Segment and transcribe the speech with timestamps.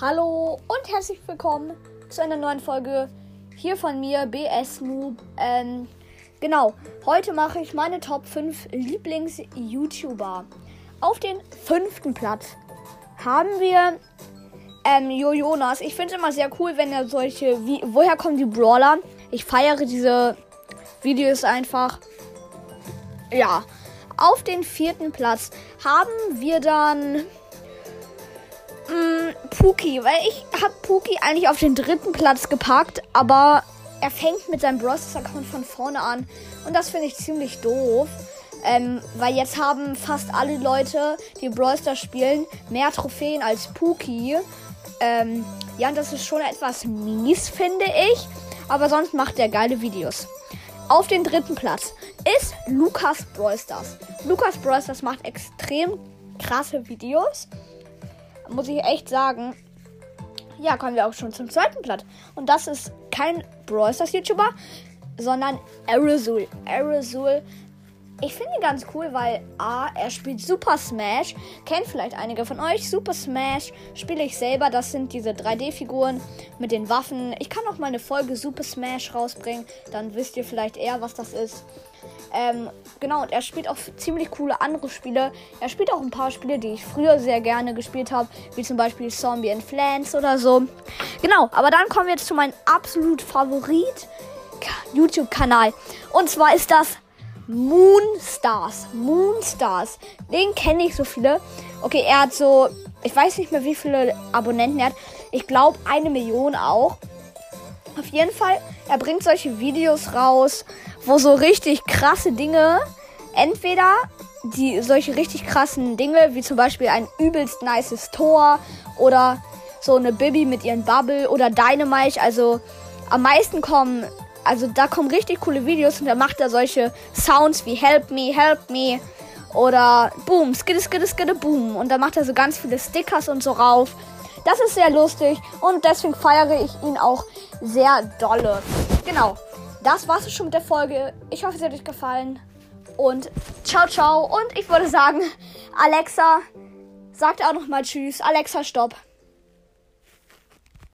[0.00, 1.72] Hallo und herzlich willkommen
[2.08, 3.08] zu einer neuen Folge
[3.56, 5.16] hier von mir, BS Noob.
[5.36, 5.88] Ähm,
[6.38, 6.74] genau,
[7.04, 10.44] heute mache ich meine Top 5 Lieblings-YouTuber.
[11.00, 12.46] Auf den fünften Platz
[13.24, 13.98] haben wir
[14.84, 15.80] ähm, Jo Jonas.
[15.80, 18.98] Ich finde es immer sehr cool, wenn er solche, wie, woher kommen die Brawler?
[19.32, 20.36] Ich feiere diese
[21.02, 21.98] Videos einfach.
[23.32, 23.64] Ja,
[24.16, 25.50] auf den vierten Platz
[25.84, 27.24] haben wir dann
[28.88, 33.62] mh, mm, Puki, weil ich habe Puki eigentlich auf den dritten Platz gepackt, aber
[34.00, 35.16] er fängt mit seinem Bros.
[35.16, 36.28] Account von vorne an
[36.66, 38.08] und das finde ich ziemlich doof.
[38.64, 44.36] Ähm, weil jetzt haben fast alle Leute, die Brawl Stars spielen, mehr Trophäen als Puki.
[45.00, 45.44] Ähm,
[45.78, 48.26] ja, und das ist schon etwas mies, finde ich.
[48.68, 50.26] Aber sonst macht er geile Videos.
[50.88, 51.92] Auf den dritten Platz
[52.38, 53.96] ist Lukas Brawl Stars.
[54.24, 55.98] Lukas Brawl Stars macht extrem
[56.38, 57.46] krasse Videos
[58.50, 59.54] muss ich echt sagen,
[60.60, 62.04] ja, kommen wir auch schon zum zweiten Platz.
[62.34, 64.50] Und das ist kein Brawl Stars YouTuber,
[65.18, 66.46] sondern Aerosol.
[66.66, 67.42] Aerosol.
[68.20, 71.36] Ich finde ihn ganz cool, weil A, er spielt Super Smash.
[71.64, 72.90] Kennt vielleicht einige von euch.
[72.90, 74.70] Super Smash spiele ich selber.
[74.70, 76.20] Das sind diese 3D-Figuren
[76.58, 77.32] mit den Waffen.
[77.38, 79.64] Ich kann auch mal eine Folge Super Smash rausbringen.
[79.92, 81.64] Dann wisst ihr vielleicht eher, was das ist.
[82.34, 85.30] Ähm, genau, und er spielt auch ziemlich coole andere Spiele.
[85.60, 88.76] Er spielt auch ein paar Spiele, die ich früher sehr gerne gespielt habe, wie zum
[88.76, 90.62] Beispiel Zombie and Flans oder so.
[91.22, 94.08] Genau, aber dann kommen wir jetzt zu meinem absolut Favorit
[94.92, 95.72] YouTube-Kanal.
[96.12, 96.98] Und zwar ist das
[97.48, 98.86] Moonstars.
[98.92, 99.98] Moonstars.
[100.30, 101.40] Den kenne ich so viele.
[101.82, 102.68] Okay, er hat so,
[103.02, 104.94] ich weiß nicht mehr, wie viele Abonnenten er hat.
[105.32, 106.98] Ich glaube, eine Million auch.
[107.98, 110.64] Auf jeden Fall, er bringt solche Videos raus,
[111.04, 112.80] wo so richtig krasse Dinge,
[113.34, 113.94] entweder
[114.44, 118.60] die solche richtig krassen Dinge, wie zum Beispiel ein übelst nices Tor
[118.98, 119.42] oder
[119.80, 122.60] so eine Bibi mit ihren Bubble oder Dynamite, also
[123.10, 124.04] am meisten kommen,
[124.48, 128.32] also da kommen richtig coole Videos und da macht er solche Sounds wie Help me,
[128.34, 129.00] Help me
[129.54, 133.42] oder Boom, skitte, skitte, skitte, boom und da macht er so ganz viele Stickers und
[133.42, 133.94] so rauf.
[134.44, 137.24] Das ist sehr lustig und deswegen feiere ich ihn auch
[137.60, 138.62] sehr dolle.
[139.04, 139.36] Genau.
[139.82, 141.12] Das war's schon mit der Folge.
[141.30, 142.40] Ich hoffe, es hat euch gefallen.
[142.96, 143.30] Und
[143.64, 144.24] ciao, ciao.
[144.24, 145.20] Und ich würde sagen,
[145.76, 146.40] Alexa,
[147.12, 148.20] sagt auch nochmal Tschüss.
[148.20, 148.94] Alexa, stopp.